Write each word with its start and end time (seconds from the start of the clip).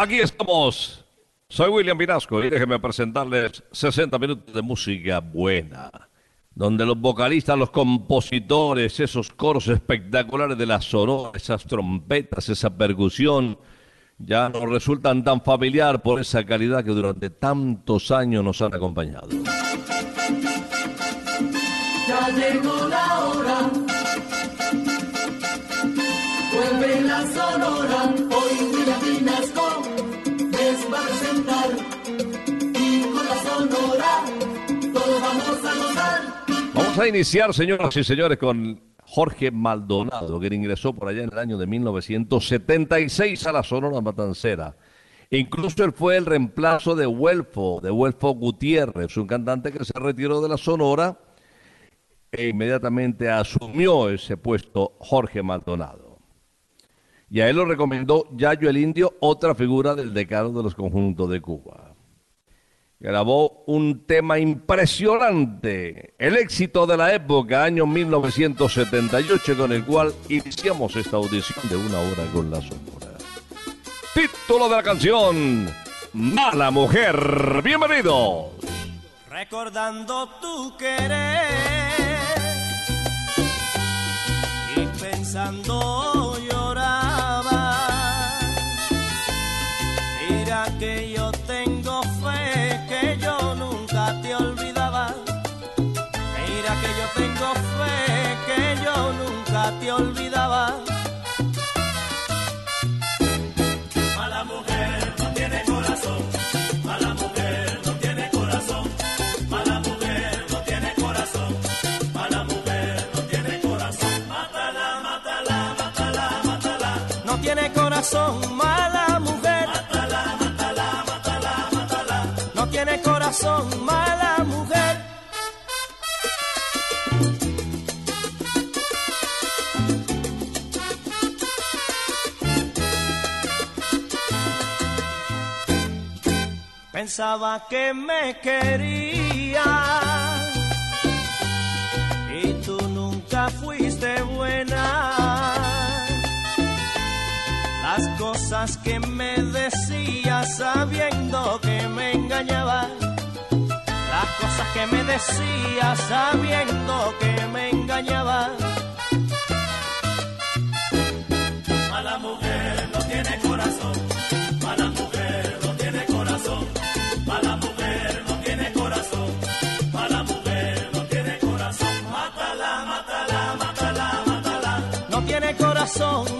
Aquí 0.00 0.18
estamos. 0.18 1.04
Soy 1.46 1.68
William 1.68 1.98
Vinasco 1.98 2.42
y 2.42 2.48
déjenme 2.48 2.78
presentarles 2.78 3.62
60 3.70 4.18
minutos 4.18 4.54
de 4.54 4.62
música 4.62 5.20
buena, 5.20 5.90
donde 6.54 6.86
los 6.86 6.98
vocalistas, 6.98 7.58
los 7.58 7.68
compositores, 7.68 8.98
esos 8.98 9.28
coros 9.28 9.68
espectaculares 9.68 10.56
de 10.56 10.64
la 10.64 10.80
sonora, 10.80 11.32
esas 11.34 11.66
trompetas, 11.66 12.48
esa 12.48 12.70
percusión, 12.70 13.58
ya 14.16 14.48
nos 14.48 14.62
resultan 14.70 15.22
tan 15.22 15.42
familiar 15.42 16.00
por 16.00 16.18
esa 16.18 16.46
calidad 16.46 16.82
que 16.82 16.92
durante 16.92 17.28
tantos 17.28 18.10
años 18.10 18.42
nos 18.42 18.62
han 18.62 18.74
acompañado. 18.74 19.28
Ya 22.08 22.28
llegó 22.30 22.88
la 22.88 23.18
hora. 23.18 23.70
Vuelve 26.54 27.00
la 27.02 27.20
sonora. 27.26 28.19
Vamos 36.74 36.98
a 36.98 37.08
iniciar, 37.08 37.52
señoras 37.52 37.96
y 37.96 38.04
señores, 38.04 38.38
con 38.38 38.80
Jorge 39.04 39.50
Maldonado, 39.50 40.38
que 40.38 40.54
ingresó 40.54 40.92
por 40.92 41.08
allá 41.08 41.24
en 41.24 41.32
el 41.32 41.38
año 41.38 41.58
de 41.58 41.66
1976 41.66 43.46
a 43.46 43.52
la 43.52 43.62
Sonora 43.64 44.00
Matancera. 44.00 44.76
Incluso 45.30 45.84
él 45.84 45.92
fue 45.92 46.16
el 46.16 46.26
reemplazo 46.26 46.94
de 46.94 47.06
Huelfo, 47.06 47.80
de 47.82 47.90
Huelfo 47.90 48.34
Gutiérrez, 48.34 49.16
un 49.16 49.26
cantante 49.26 49.72
que 49.72 49.84
se 49.84 49.98
retiró 49.98 50.40
de 50.40 50.48
la 50.48 50.56
Sonora 50.56 51.18
e 52.30 52.48
inmediatamente 52.48 53.28
asumió 53.28 54.08
ese 54.08 54.36
puesto 54.36 54.96
Jorge 55.00 55.42
Maldonado. 55.42 56.18
Y 57.28 57.40
a 57.40 57.48
él 57.48 57.56
lo 57.56 57.64
recomendó 57.64 58.28
Yayo 58.36 58.70
el 58.70 58.76
Indio, 58.76 59.16
otra 59.20 59.54
figura 59.54 59.96
del 59.96 60.14
decano 60.14 60.50
de 60.50 60.62
los 60.62 60.74
conjuntos 60.74 61.30
de 61.30 61.40
Cuba 61.40 61.89
grabó 63.00 63.64
un 63.66 64.04
tema 64.06 64.38
impresionante, 64.38 66.14
el 66.18 66.36
éxito 66.36 66.86
de 66.86 66.98
la 66.98 67.14
época, 67.14 67.64
año 67.64 67.86
1978, 67.86 69.56
con 69.56 69.72
el 69.72 69.84
cual 69.84 70.12
iniciamos 70.28 70.94
esta 70.96 71.16
audición 71.16 71.66
de 71.68 71.76
una 71.76 71.98
hora 71.98 72.24
con 72.32 72.50
la 72.50 72.60
sonora. 72.60 73.16
Título 74.14 74.68
de 74.68 74.76
la 74.76 74.82
canción, 74.82 75.66
Mala 76.12 76.70
Mujer. 76.70 77.16
Bienvenidos. 77.64 78.50
recordando 79.30 80.28
tu 80.40 80.76
querer 80.76 81.46
y 84.76 84.86
pensando 85.00 86.19
corazón, 123.40 123.84
mala 123.84 124.44
mujer. 124.44 124.96
Pensaba 136.92 137.66
que 137.68 137.94
me 137.94 138.38
quería 138.40 139.64
y 142.42 142.52
tú 142.64 142.78
nunca 142.88 143.48
fuiste 143.48 144.22
buena. 144.22 145.54
Las 147.82 148.06
cosas 148.18 148.76
que 148.78 149.00
me 149.00 149.42
decías 149.42 150.58
sabiendo 150.58 151.58
que 151.60 151.88
me 151.88 152.12
engañaba. 152.12 153.09
Que 154.74 154.86
me 154.86 155.04
decías 155.04 155.98
sabiendo 156.08 157.14
que 157.20 157.46
me 157.52 157.70
engañaba. 157.70 158.50
Mala 161.90 162.18
mujer 162.18 162.88
no 162.94 162.98
tiene 163.04 163.38
corazón, 163.40 163.92
mala 164.62 164.86
mujer 164.90 165.58
no 165.62 165.72
tiene 165.74 166.04
corazón, 166.06 166.66
mala 167.26 167.56
mujer 167.56 168.24
no 168.28 168.34
tiene 168.44 168.72
corazón, 168.72 169.30
mala 169.92 170.22
mujer 170.22 170.90
no 170.94 171.02
tiene 171.04 171.38
corazón. 171.38 171.94
Mátala, 172.10 172.84
mátala, 172.86 173.56
mátala, 173.58 174.22
mátala. 174.26 174.82
No 175.10 175.22
tiene 175.24 175.56
corazón, 175.56 176.39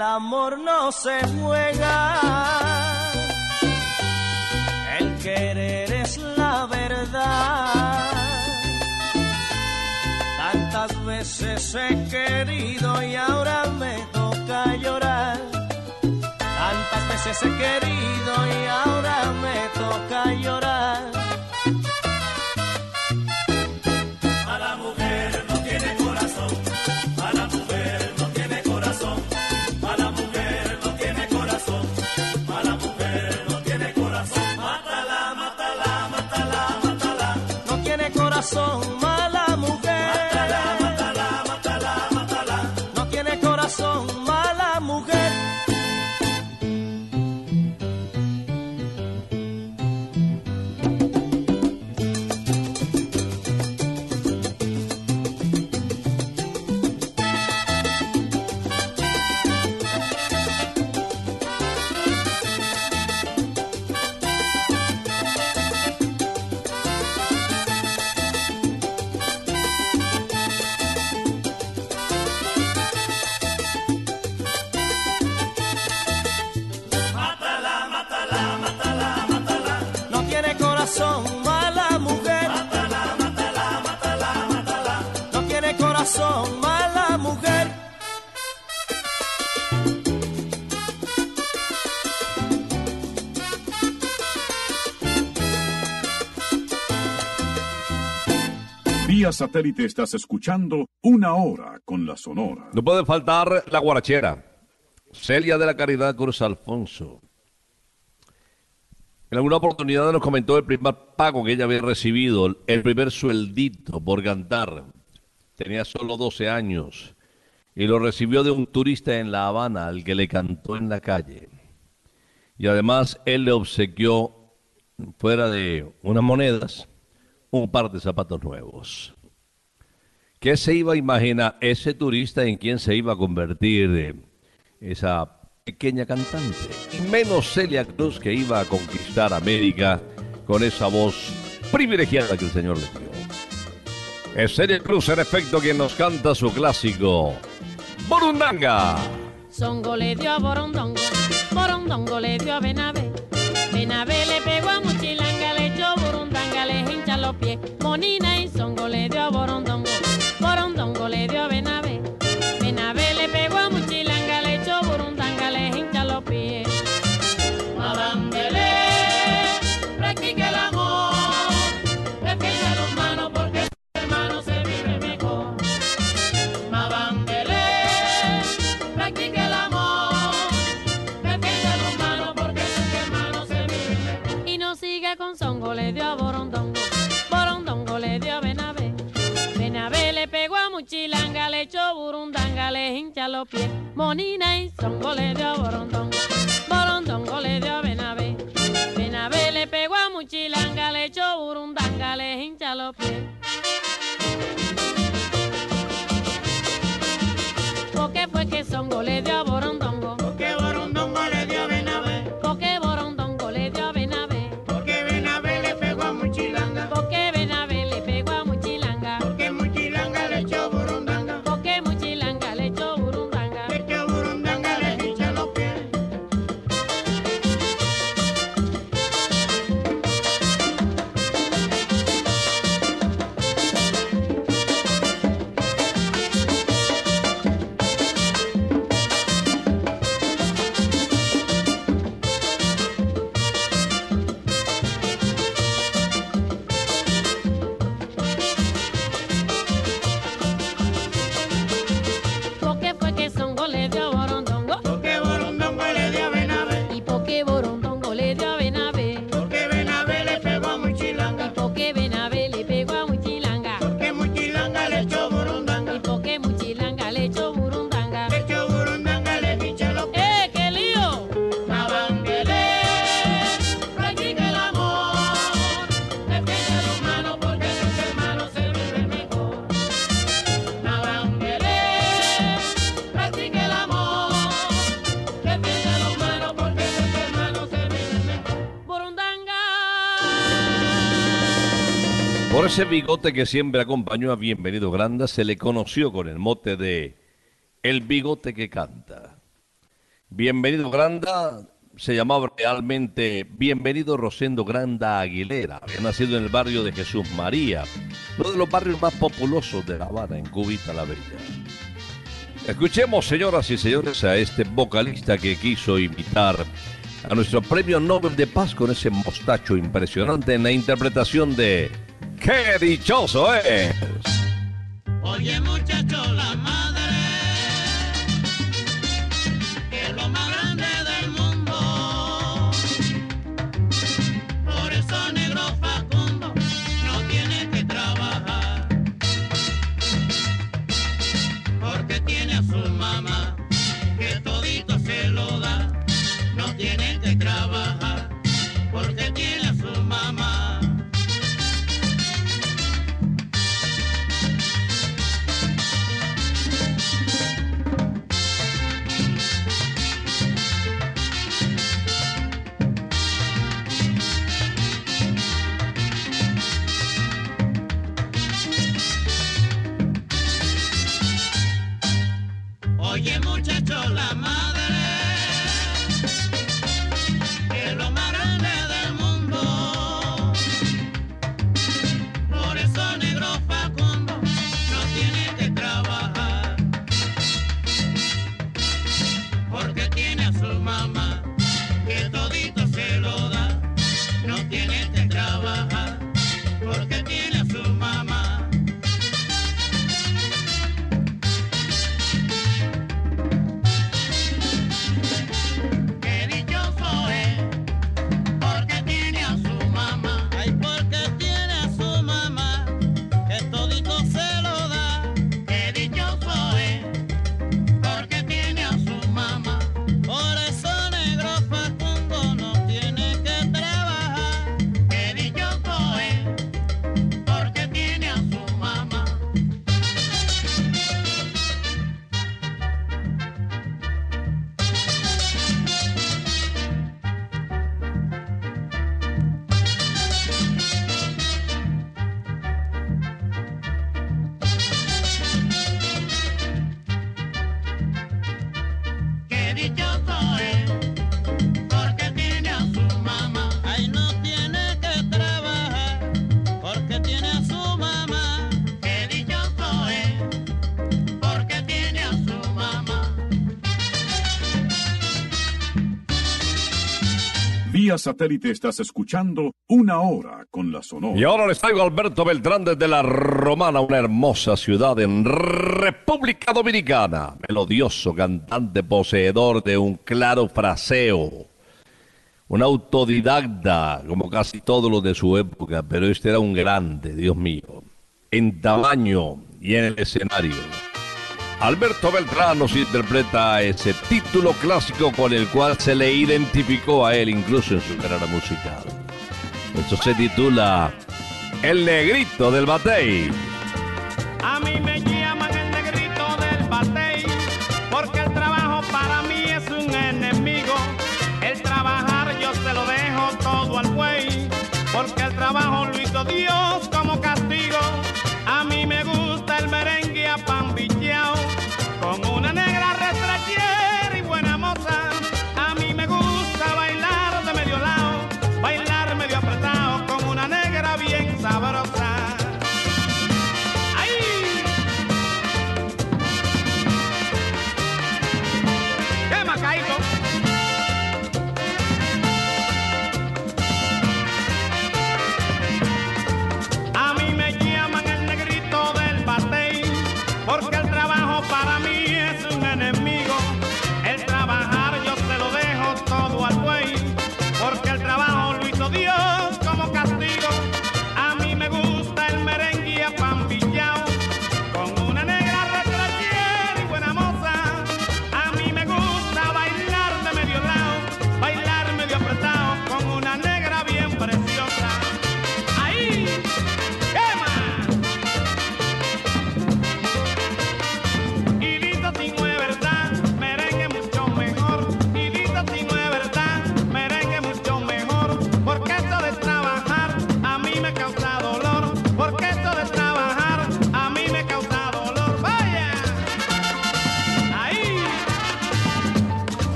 el 0.00 0.06
amor 0.06 0.58
no 0.58 0.90
se 0.92 1.20
juega. 1.28 2.20
El 4.98 5.14
querer 5.18 5.92
es 5.92 6.16
la 6.38 6.64
verdad. 6.64 8.10
Tantas 10.38 11.04
veces 11.04 11.74
he 11.74 12.08
querido 12.08 13.02
y 13.02 13.14
ahora 13.14 13.66
me 13.78 13.94
toca 14.10 14.74
llorar. 14.76 15.38
Tantas 16.62 17.02
veces 17.10 17.42
he 17.42 17.50
querido 17.64 18.32
y 18.46 18.66
ahora 18.68 19.16
me 19.42 19.58
toca 19.78 20.32
llorar. 20.32 20.59
Satélite 99.32 99.84
estás 99.84 100.14
escuchando 100.14 100.86
Una 101.02 101.34
Hora 101.34 101.80
con 101.84 102.06
la 102.06 102.16
Sonora. 102.16 102.70
No 102.72 102.82
puede 102.82 103.04
faltar 103.04 103.64
la 103.70 103.78
guarachera. 103.78 104.44
Celia 105.12 105.58
de 105.58 105.66
la 105.66 105.76
Caridad 105.76 106.14
Cruz 106.14 106.42
Alfonso. 106.42 107.20
En 109.30 109.38
alguna 109.38 109.56
oportunidad 109.56 110.10
nos 110.12 110.22
comentó 110.22 110.58
el 110.58 110.64
primer 110.64 110.94
pago 111.16 111.44
que 111.44 111.52
ella 111.52 111.64
había 111.64 111.80
recibido, 111.80 112.56
el 112.66 112.82
primer 112.82 113.10
sueldito 113.10 114.00
por 114.00 114.22
cantar. 114.24 114.84
Tenía 115.54 115.84
solo 115.84 116.16
12 116.16 116.48
años 116.48 117.14
y 117.74 117.86
lo 117.86 117.98
recibió 117.98 118.42
de 118.42 118.50
un 118.50 118.66
turista 118.66 119.18
en 119.18 119.30
La 119.30 119.46
Habana 119.46 119.86
al 119.86 120.02
que 120.02 120.14
le 120.14 120.26
cantó 120.26 120.76
en 120.76 120.88
la 120.88 121.00
calle. 121.00 121.48
Y 122.58 122.66
además 122.66 123.20
él 123.24 123.44
le 123.44 123.52
obsequió, 123.52 124.54
fuera 125.18 125.48
de 125.48 125.92
unas 126.02 126.22
monedas, 126.22 126.88
un 127.50 127.70
par 127.70 127.90
de 127.90 128.00
zapatos 128.00 128.42
nuevos. 128.42 129.14
¿Qué 130.40 130.56
se 130.56 130.72
iba 130.72 130.94
a 130.94 130.96
imaginar 130.96 131.58
ese 131.60 131.92
turista 131.92 132.44
en 132.44 132.56
quién 132.56 132.78
se 132.78 132.94
iba 132.94 133.12
a 133.12 133.16
convertir 133.16 133.90
eh, 133.94 134.14
esa 134.80 135.38
pequeña 135.64 136.06
cantante? 136.06 136.56
Y 136.96 137.10
menos 137.10 137.52
Celia 137.52 137.84
Cruz 137.84 138.18
que 138.18 138.32
iba 138.32 138.58
a 138.58 138.64
conquistar 138.64 139.34
América 139.34 140.00
con 140.46 140.64
esa 140.64 140.86
voz 140.86 141.30
privilegiada 141.70 142.38
que 142.38 142.46
el 142.46 142.50
Señor 142.52 142.78
le 142.78 142.84
dio. 142.84 143.10
Es 144.34 144.56
Celia 144.56 144.78
Cruz, 144.78 145.10
en 145.10 145.20
efecto, 145.20 145.60
quien 145.60 145.76
nos 145.76 145.92
canta 145.94 146.34
su 146.34 146.50
clásico, 146.54 147.34
Borundanga. 148.08 148.96
Songo 149.50 149.94
le 149.94 150.16
dio 150.16 150.32
a 150.32 150.38
Borondongo, 150.38 151.02
Borondongo 151.50 152.18
le 152.18 152.38
dio 152.38 152.54
a 152.54 152.60
Benavé. 152.60 153.12
Benavé 153.74 154.24
le 154.24 154.40
pegó 154.40 154.70
a 154.70 154.80
Muchilanga, 154.80 155.52
le 155.52 155.66
echó 155.66 155.94
Burundanga, 155.96 156.64
le 156.64 156.80
hincha 156.80 157.18
los 157.18 157.36
pies. 157.36 157.58
Monina 157.82 158.40
y 158.40 158.48
Songo 158.48 158.88
le 158.88 159.08
dio 159.10 159.20
a 159.20 159.28
Borondongo, 159.28 159.39
pies. 194.00 194.06
Monina 194.06 194.58
y 194.58 194.70
Songo 194.70 195.14
le 195.14 195.34
dio 195.34 195.46
a 195.46 196.49
ese 292.70 292.84
bigote 292.84 293.32
que 293.32 293.46
siempre 293.46 293.80
acompañó 293.80 294.30
a 294.30 294.36
Bienvenido 294.36 294.92
Granda, 294.92 295.26
se 295.26 295.44
le 295.44 295.56
conoció 295.56 296.12
con 296.12 296.28
el 296.28 296.38
mote 296.38 296.76
de 296.76 297.16
El 297.82 298.02
bigote 298.02 298.54
que 298.54 298.70
canta. 298.70 299.40
Bienvenido 300.28 300.88
Granda 300.88 301.68
se 301.96 302.14
llamaba 302.14 302.52
realmente 302.56 303.44
Bienvenido 303.50 304.16
Rosendo 304.16 304.64
Granda 304.64 305.18
Aguilera. 305.18 305.80
Había 305.82 306.00
nacido 306.00 306.38
en 306.38 306.44
el 306.44 306.48
barrio 306.48 306.84
de 306.84 306.92
Jesús 306.92 307.28
María, 307.32 307.82
uno 308.38 308.52
de 308.52 308.58
los 308.58 308.70
barrios 308.70 309.02
más 309.02 309.14
populosos 309.14 309.84
de 309.84 309.98
La 309.98 310.04
Habana, 310.04 310.38
en 310.38 310.46
Cubita 310.46 310.92
la 310.92 311.02
Bella. 311.02 311.18
Escuchemos, 312.68 313.26
señoras 313.26 313.68
y 313.70 313.78
señores, 313.78 314.22
a 314.22 314.36
este 314.36 314.62
vocalista 314.62 315.38
que 315.38 315.56
quiso 315.56 315.98
imitar 315.98 316.64
a 317.28 317.34
nuestro 317.34 317.62
premio 317.62 317.98
Nobel 317.98 318.36
de 318.36 318.46
Paz 318.46 318.76
con 318.76 318.92
ese 318.92 319.10
mostacho 319.10 319.76
impresionante 319.76 320.54
en 320.54 320.62
la 320.62 320.70
interpretación 320.70 321.56
de 321.56 321.90
¡Qué 322.40 322.78
dichoso 322.80 323.54
es! 323.54 323.94
Oye 325.22 325.60
muchacho, 325.60 326.29
Satélite 468.18 468.70
estás 468.70 469.00
escuchando 469.00 469.72
Una 469.88 470.20
Hora 470.20 470.66
con 470.70 470.92
la 470.92 471.02
Sonora. 471.02 471.38
Y 471.38 471.44
ahora 471.44 471.66
les 471.66 471.78
traigo 471.78 472.00
a 472.00 472.04
Alberto 472.04 472.44
Beltrán 472.44 472.84
desde 472.84 473.08
La 473.08 473.22
Romana, 473.22 474.00
una 474.00 474.18
hermosa 474.18 474.76
ciudad 474.76 475.18
en 475.20 475.44
República 475.44 476.72
Dominicana. 476.72 477.56
Melodioso, 477.68 478.34
cantante, 478.34 479.02
poseedor 479.02 479.82
de 479.82 479.98
un 479.98 480.16
claro 480.16 480.68
fraseo. 480.68 481.68
Un 482.68 482.82
autodidacta, 482.82 484.22
como 484.28 484.48
casi 484.48 484.80
todos 484.80 485.10
los 485.10 485.22
de 485.22 485.34
su 485.34 485.58
época, 485.58 486.02
pero 486.02 486.26
este 486.26 486.50
era 486.50 486.58
un 486.58 486.72
grande, 486.72 487.34
Dios 487.34 487.56
mío. 487.56 488.04
En 488.50 488.80
tamaño 488.80 489.62
y 489.80 489.96
en 489.96 490.04
el 490.04 490.18
escenario. 490.18 491.09
Alberto 491.80 492.30
Beltrán 492.30 492.78
nos 492.78 492.94
interpreta 492.94 493.80
ese 493.80 494.12
título 494.28 494.72
clásico 494.74 495.32
con 495.32 495.54
el 495.54 495.66
cual 495.68 495.98
se 495.98 496.14
le 496.14 496.30
identificó 496.30 497.24
a 497.24 497.34
él 497.34 497.48
incluso 497.48 497.94
en 497.94 498.02
su 498.02 498.18
carrera 498.18 498.44
musical. 498.46 499.02
Esto 499.98 500.16
se 500.18 500.34
titula 500.34 501.10
El 501.82 502.04
Negrito 502.04 502.70
del 502.70 502.84
Batey. 502.84 503.50
A 504.62 504.78
mí 504.80 505.00
me 505.00 505.20
llaman 505.22 505.74
el 505.74 505.90
negrito 505.90 506.56
del 506.58 506.86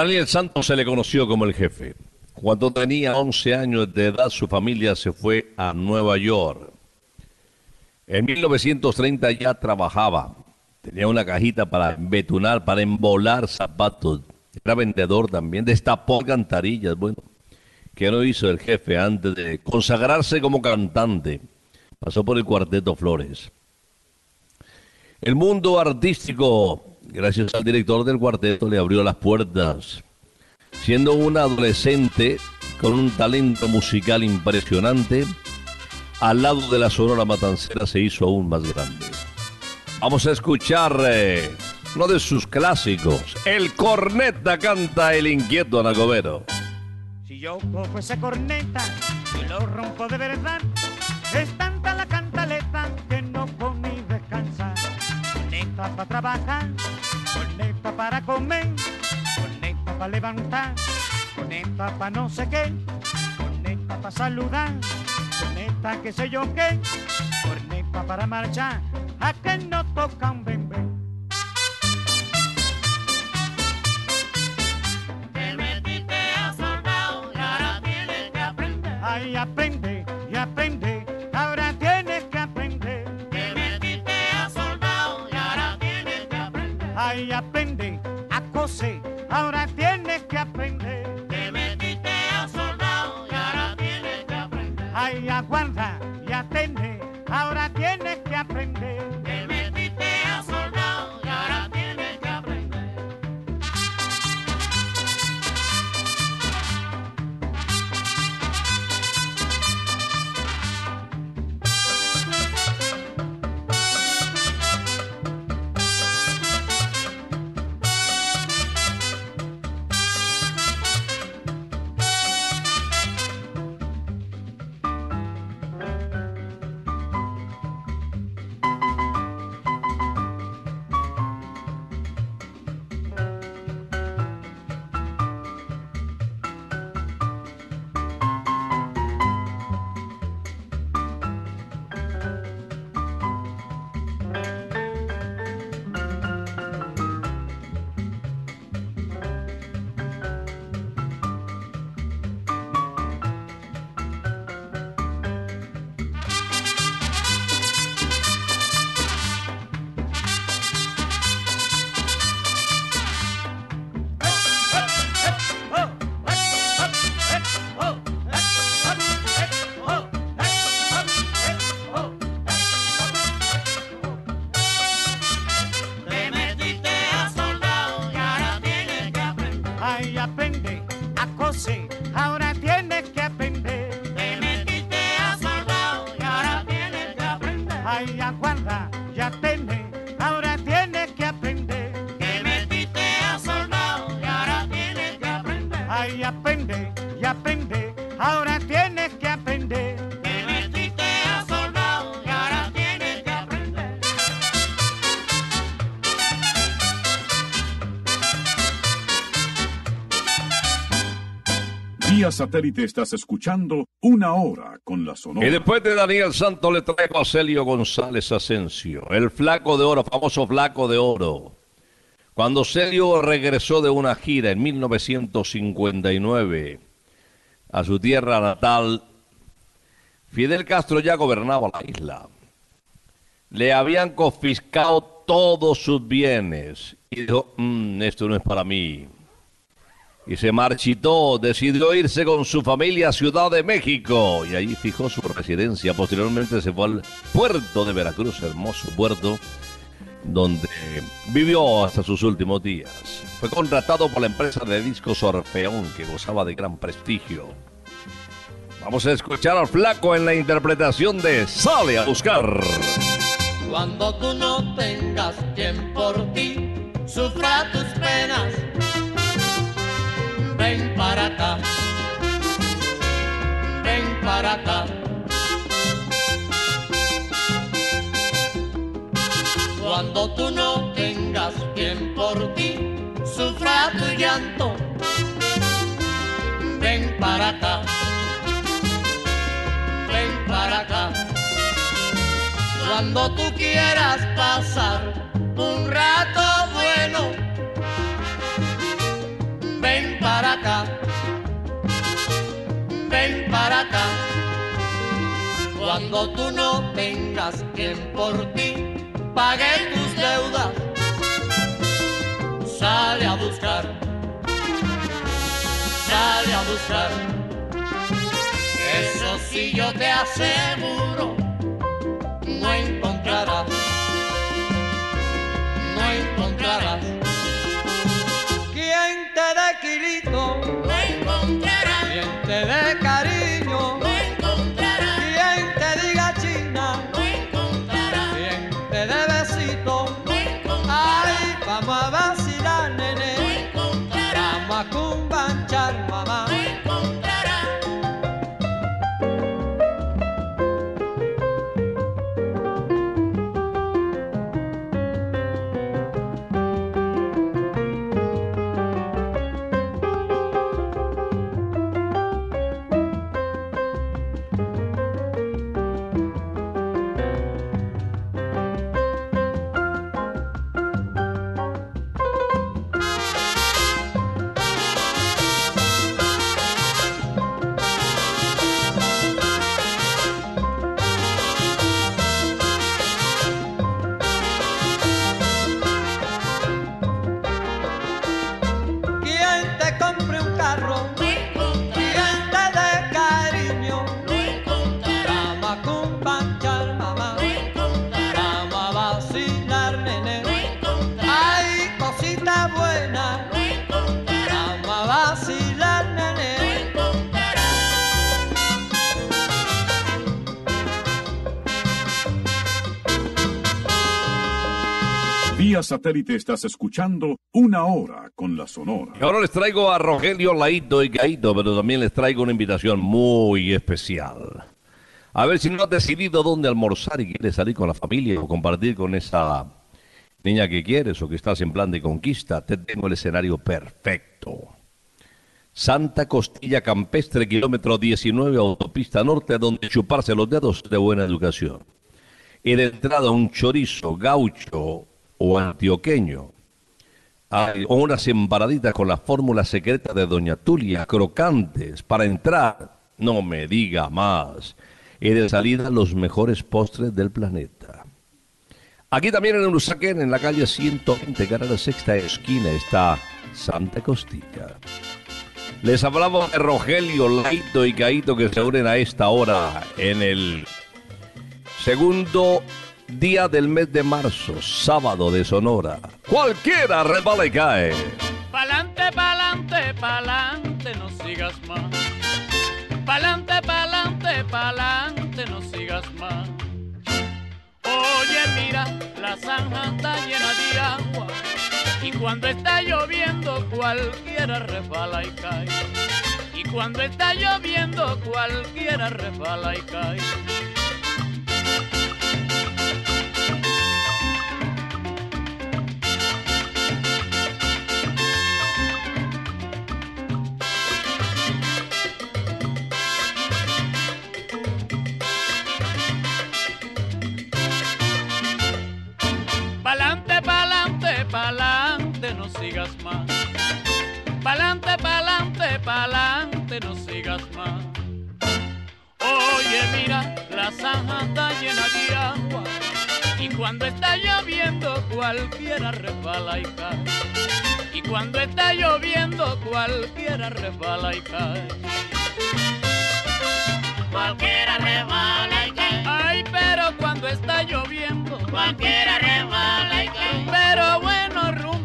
Daniel 0.00 0.26
Santos 0.26 0.64
se 0.64 0.76
le 0.76 0.86
conoció 0.86 1.28
como 1.28 1.44
el 1.44 1.52
jefe. 1.52 1.94
Cuando 2.32 2.72
tenía 2.72 3.18
11 3.18 3.54
años 3.54 3.92
de 3.92 4.06
edad, 4.06 4.30
su 4.30 4.48
familia 4.48 4.96
se 4.96 5.12
fue 5.12 5.52
a 5.58 5.74
Nueva 5.74 6.16
York. 6.16 6.72
En 8.06 8.24
1930 8.24 9.30
ya 9.32 9.52
trabajaba. 9.52 10.34
Tenía 10.80 11.06
una 11.06 11.22
cajita 11.22 11.66
para 11.66 11.96
betunar, 11.98 12.64
para 12.64 12.80
embolar 12.80 13.46
zapatos. 13.46 14.22
Era 14.64 14.74
vendedor 14.74 15.30
también. 15.30 15.66
Destapó 15.66 16.20
cantarillas. 16.20 16.96
Bueno, 16.96 17.18
¿qué 17.94 18.10
no 18.10 18.24
hizo 18.24 18.48
el 18.48 18.58
jefe 18.58 18.96
antes 18.96 19.34
de 19.34 19.58
consagrarse 19.58 20.40
como 20.40 20.62
cantante? 20.62 21.42
Pasó 21.98 22.24
por 22.24 22.38
el 22.38 22.46
Cuarteto 22.46 22.96
Flores. 22.96 23.52
El 25.20 25.34
mundo 25.34 25.78
artístico, 25.78 26.89
gracias 27.12 27.54
al 27.54 27.64
director 27.64 28.04
del 28.04 28.18
cuarteto, 28.18 28.68
le 28.68 28.78
abrió 28.78 29.02
las 29.02 29.16
puertas. 29.16 30.02
Siendo 30.72 31.14
un 31.14 31.36
adolescente 31.36 32.38
con 32.80 32.92
un 32.92 33.10
talento 33.10 33.68
musical 33.68 34.24
impresionante, 34.24 35.26
al 36.20 36.42
lado 36.42 36.60
de 36.70 36.78
la 36.78 36.90
Sonora 36.90 37.24
Matancera 37.24 37.86
se 37.86 38.00
hizo 38.00 38.24
aún 38.24 38.48
más 38.48 38.62
grande. 38.62 39.06
Vamos 40.00 40.26
a 40.26 40.32
escuchar 40.32 40.96
eh, 41.06 41.50
uno 41.94 42.06
de 42.06 42.20
sus 42.20 42.46
clásicos. 42.46 43.36
El 43.44 43.74
corneta 43.74 44.58
canta 44.58 45.14
el 45.14 45.26
inquieto 45.26 45.80
Anacobero. 45.80 46.44
Si 47.26 47.38
yo 47.38 47.58
cojo 47.72 47.98
esa 47.98 48.18
corneta 48.18 48.82
y 49.38 49.48
lo 49.48 49.60
rompo 49.60 50.08
de 50.08 50.16
verdad, 50.16 50.60
es 51.34 51.48
tanta 51.58 51.94
la 51.94 52.06
cantaleta 52.06 52.90
que 53.08 53.22
no 53.22 53.46
ni 53.82 54.00
descansar. 54.08 54.74
Corneta 55.32 55.96
para 55.96 56.08
trabajar, 56.08 56.69
para 58.00 58.22
comer, 58.22 58.66
corneta 59.36 59.92
para 59.98 60.08
levantar, 60.08 60.74
corneta 61.36 61.90
para 61.98 62.10
no 62.10 62.30
sé 62.30 62.48
qué, 62.48 62.72
corneta 63.36 64.00
para 64.00 64.10
saludar, 64.10 64.72
corneta 65.38 66.00
que 66.00 66.10
sé 66.10 66.30
yo 66.30 66.42
qué, 66.54 66.80
corneta 67.44 68.02
para 68.04 68.26
marchar, 68.26 68.80
a 69.20 69.34
que 69.34 69.58
no 69.58 69.84
tocan 69.92 70.42
bembé. 70.46 70.78
Te 75.34 75.54
metiste 75.58 76.14
a 76.38 76.54
soldado 76.54 77.30
y 77.34 77.38
ahora 77.38 77.82
tienes 77.84 78.30
que 78.30 78.40
aprender. 78.40 78.98
Ay, 79.02 79.36
aprende 79.36 79.69
satélite 212.40 212.84
estás 212.84 213.12
escuchando 213.12 213.84
una 214.00 214.32
hora 214.32 214.80
con 214.82 215.04
la 215.04 215.14
Sonora. 215.14 215.46
Y 215.46 215.50
después 215.50 215.82
de 215.82 215.94
Daniel 215.94 216.32
Santos 216.32 216.72
le 216.72 216.80
traigo 216.80 217.18
a 217.18 217.24
Celio 217.26 217.64
González 217.64 218.32
Asensio, 218.32 219.06
el 219.10 219.30
flaco 219.30 219.76
de 219.76 219.84
oro, 219.84 220.02
famoso 220.04 220.46
flaco 220.46 220.88
de 220.88 220.96
oro. 220.96 221.58
Cuando 222.32 222.64
Celio 222.64 223.20
regresó 223.20 223.82
de 223.82 223.90
una 223.90 224.14
gira 224.14 224.52
en 224.52 224.62
1959 224.62 226.80
a 227.70 227.84
su 227.84 228.00
tierra 228.00 228.40
natal, 228.40 229.04
Fidel 230.28 230.64
Castro 230.64 231.00
ya 231.00 231.16
gobernaba 231.16 231.70
la 231.74 231.82
isla. 231.86 232.26
Le 233.50 233.74
habían 233.74 234.14
confiscado 234.14 235.02
todos 235.26 235.82
sus 235.82 236.08
bienes 236.08 236.96
y 237.10 237.20
dijo, 237.22 237.52
"Mm, 237.58 238.00
esto 238.00 238.26
no 238.28 238.36
es 238.36 238.42
para 238.42 238.64
mí. 238.64 239.06
Y 240.26 240.36
se 240.36 240.52
marchitó, 240.52 241.38
decidió 241.38 241.94
irse 241.94 242.24
con 242.24 242.44
su 242.44 242.62
familia 242.62 243.08
a 243.08 243.12
Ciudad 243.12 243.50
de 243.50 243.62
México 243.62 244.44
y 244.44 244.54
allí 244.54 244.74
fijó 244.76 245.08
su 245.08 245.20
residencia. 245.22 245.94
Posteriormente 245.94 246.60
se 246.60 246.72
fue 246.72 246.84
al 246.84 247.02
puerto 247.32 247.84
de 247.84 247.92
Veracruz, 247.92 248.42
hermoso 248.42 248.90
puerto, 248.96 249.38
donde 250.22 250.68
vivió 251.32 251.84
hasta 251.84 252.02
sus 252.02 252.22
últimos 252.22 252.62
días. 252.62 252.90
Fue 253.40 253.48
contratado 253.48 254.08
por 254.08 254.20
la 254.20 254.26
empresa 254.26 254.64
de 254.64 254.82
discos 254.82 255.22
Orfeón, 255.22 255.90
que 255.96 256.04
gozaba 256.04 256.44
de 256.44 256.54
gran 256.54 256.76
prestigio. 256.76 257.48
Vamos 258.82 259.04
a 259.06 259.12
escuchar 259.12 259.56
al 259.56 259.68
flaco 259.68 260.16
en 260.16 260.24
la 260.24 260.34
interpretación 260.34 261.20
de 261.20 261.46
Sale 261.46 261.98
a 261.98 262.04
buscar. 262.04 262.60
Cuando 263.68 264.14
tú 264.16 264.34
no 264.34 264.74
tengas 264.74 265.34
quien 265.54 265.92
por 265.92 266.32
ti 266.32 266.74
sufra 267.06 267.70
tus 267.72 267.84
penas, 268.00 268.52
ven 270.60 270.94
para 270.94 271.26
acá, 271.26 271.58
ven 273.82 274.06
para 274.22 274.52
acá. 274.52 274.84
Cuando 279.82 280.34
tú 280.34 280.50
no 280.50 280.92
tengas 280.92 281.54
quien 281.74 282.14
por 282.14 282.36
ti 282.54 282.72
sufra 283.24 283.90
tu 283.98 284.06
llanto, 284.20 284.76
ven 286.78 287.16
para 287.18 287.48
acá, 287.48 287.80
ven 290.12 290.32
para 290.46 290.80
acá. 290.80 291.04
Cuando 292.86 293.34
tú 293.34 293.44
quieras 293.56 294.20
pasar 294.36 295.00
un 295.56 295.90
rato 295.90 296.44
bueno, 296.74 297.49
ven 299.80 300.18
para 300.20 300.52
acá, 300.52 300.84
ven 303.08 303.50
para 303.50 303.80
acá. 303.80 304.04
Cuando 305.78 306.30
tú 306.30 306.50
no 306.52 306.92
tengas 306.92 307.64
quien 307.74 307.96
por 308.12 308.34
ti 308.52 308.94
pague 309.34 309.90
tus 309.94 310.16
deudas, 310.16 310.72
sale 312.78 313.24
a 313.26 313.34
buscar, 313.34 313.84
sale 316.08 316.54
a 316.54 316.62
buscar. 316.70 317.10
Eso 319.00 319.38
sí 319.48 319.72
yo 319.72 319.92
te 319.94 320.06
aseguro, 320.06 321.36
no 322.46 322.72
encontrarás, 322.72 323.66
no 325.94 326.10
encontrarás. 326.10 327.29
Quien 329.90 330.22
te 330.22 330.29
satélite 416.00 416.34
estás 416.34 416.64
escuchando 416.64 417.36
Una 417.52 417.84
Hora 417.84 418.30
con 418.34 418.56
la 418.56 418.66
Sonora. 418.66 419.12
Y 419.20 419.22
ahora 419.22 419.40
les 419.40 419.50
traigo 419.50 419.90
a 419.90 419.98
Rogelio 419.98 420.54
Laito 420.54 421.02
y 421.02 421.08
Gaito, 421.08 421.54
pero 421.54 421.76
también 421.76 422.00
les 422.00 422.10
traigo 422.10 422.42
una 422.42 422.52
invitación 422.52 422.98
muy 422.98 423.74
especial. 423.74 424.64
A 425.34 425.46
ver 425.46 425.58
si 425.58 425.68
no 425.68 425.82
has 425.82 425.90
decidido 425.90 426.42
dónde 426.42 426.68
almorzar 426.68 427.20
y 427.20 427.26
quieres 427.26 427.56
salir 427.56 427.74
con 427.74 427.88
la 427.88 427.94
familia 427.94 428.40
o 428.40 428.48
compartir 428.48 428.94
con 428.94 429.14
esa 429.14 429.66
niña 430.42 430.68
que 430.68 430.82
quieres 430.82 431.20
o 431.20 431.28
que 431.28 431.36
estás 431.36 431.60
en 431.60 431.70
plan 431.70 431.90
de 431.90 432.00
conquista, 432.00 432.64
te 432.64 432.78
tengo 432.78 433.06
el 433.06 433.12
escenario 433.12 433.58
perfecto. 433.58 434.68
Santa 435.72 436.26
Costilla 436.26 436.80
Campestre, 436.80 437.46
kilómetro 437.46 437.98
19, 437.98 438.56
autopista 438.56 439.22
norte, 439.22 439.58
donde 439.58 439.88
chuparse 439.90 440.34
los 440.34 440.48
dedos 440.48 440.82
de 440.82 440.96
buena 440.96 441.24
educación. 441.24 441.84
De 442.64 442.84
entrada 442.84 443.30
un 443.30 443.50
chorizo 443.50 444.16
gaucho 444.16 445.09
o 445.40 445.58
antioqueño. 445.58 446.52
Hay 447.48 447.84
unas 447.88 448.28
embaraditas 448.28 448.92
con 448.92 449.08
la 449.08 449.16
fórmula 449.16 449.64
secreta 449.64 450.12
de 450.12 450.26
Doña 450.26 450.56
Tulia, 450.56 451.06
crocantes, 451.06 452.02
para 452.02 452.24
entrar, 452.24 452.98
no 453.18 453.42
me 453.42 453.66
diga 453.66 454.08
más. 454.10 454.76
Y 455.18 455.30
de 455.30 455.48
salida 455.48 455.90
los 455.90 456.14
mejores 456.14 456.62
postres 456.62 457.14
del 457.14 457.30
planeta. 457.30 458.04
Aquí 459.10 459.32
también 459.32 459.56
en 459.56 459.66
Urusaquén, 459.66 460.20
en 460.20 460.30
la 460.30 460.38
calle 460.38 460.66
120, 460.66 461.48
cara 461.48 461.66
la 461.66 461.78
sexta 461.78 462.14
esquina, 462.16 462.70
está 462.70 463.18
Santa 463.52 464.02
Costilla. 464.02 464.78
Les 465.82 466.04
hablamos 466.04 466.52
de 466.52 466.58
Rogelio, 466.58 467.28
Laito 467.28 467.86
y 467.86 467.94
Caito 467.94 468.36
que 468.36 468.50
se 468.50 468.62
unen 468.62 468.86
a 468.86 468.98
esta 468.98 469.28
hora 469.28 469.82
en 469.96 470.22
el 470.22 470.64
segundo 471.82 472.62
día 473.18 473.48
del 473.48 473.68
mes 473.68 473.92
de 473.92 474.02
marzo, 474.02 474.60
sábado 474.62 475.30
de 475.30 475.44
Sonora. 475.44 475.98
Cualquiera 476.28 477.02
resbala 477.02 477.46
y 477.46 477.50
cae. 477.50 477.92
Pa'lante, 478.50 479.10
pa'lante, 479.12 479.94
pa'lante, 479.94 480.94
no 480.96 481.08
sigas 481.24 481.54
más. 481.66 481.84
Pa'lante, 483.04 483.60
pa'lante, 483.62 484.44
pa'lante, 484.44 485.46
no 485.46 485.60
sigas 485.62 486.04
más. 486.14 486.48
Oye, 487.84 488.42
mira, 488.54 488.84
la 489.20 489.36
zanja 489.36 489.84
está 489.96 490.16
llena 490.26 490.52
de 490.52 490.80
agua. 490.80 491.26
Y 492.02 492.12
cuando 492.12 492.46
está 492.48 492.82
lloviendo, 492.82 493.66
cualquiera 493.70 494.60
resbala 494.60 495.24
y 495.24 495.30
cae. 495.30 495.66
Y 496.54 496.62
cuando 496.64 497.02
está 497.02 497.34
lloviendo, 497.34 498.18
cualquiera 498.20 499.10
resbala 499.10 499.76
y 499.76 499.80
cae. 499.82 500.18
Cuando 533.70 533.86
está 533.86 534.16
lloviendo, 534.16 535.00
cualquiera 535.14 535.92
resbala 535.92 536.58
y 536.58 536.64
cae. 536.64 537.04
Y 537.92 538.02
cuando 538.02 538.40
está 538.40 538.74
lloviendo, 538.74 539.60
cualquiera 539.60 540.50
resbala 540.50 541.14
y 541.14 541.20
cae. 541.20 541.68
Cualquiera 544.10 544.76
resbala 544.76 545.68
y 545.68 545.70
cae, 545.70 546.04
Ay, 546.04 546.44
pero 546.50 546.96
cuando 546.96 547.28
está 547.28 547.62
lloviendo, 547.62 548.40
cualquiera 548.50 549.20
resbala 549.20 550.04
y 550.04 550.08
cae, 550.08 550.46
pero 550.50 551.00
bueno, 551.00 551.52
rumba 551.52 551.79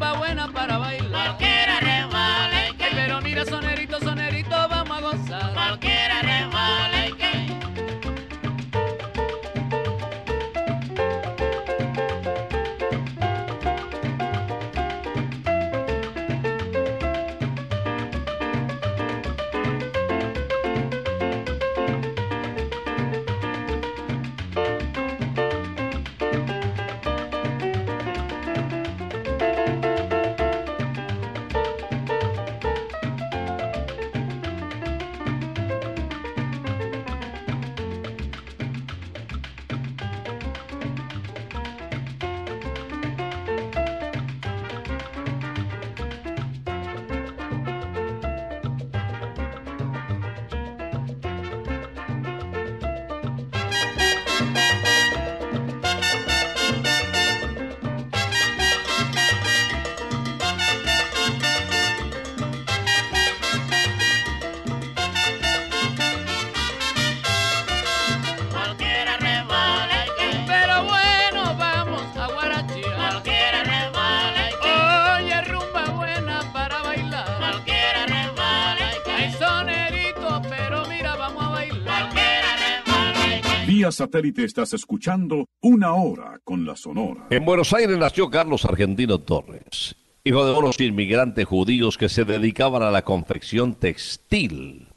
satélite 83.95 84.43
estás 84.43 84.73
escuchando 84.73 85.45
Una 85.61 85.93
Hora 85.93 86.39
con 86.43 86.65
la 86.65 86.75
Sonora. 86.75 87.27
En 87.29 87.45
Buenos 87.45 87.73
Aires 87.73 87.97
nació 87.97 88.29
Carlos 88.29 88.65
Argentino 88.65 89.19
Torres, 89.19 89.95
hijo 90.23 90.45
de 90.45 90.53
unos 90.53 90.79
inmigrantes 90.81 91.45
judíos 91.45 91.97
que 91.97 92.09
se 92.09 92.25
dedicaban 92.25 92.83
a 92.83 92.91
la 92.91 93.03
confección 93.03 93.75
textil. 93.75 94.89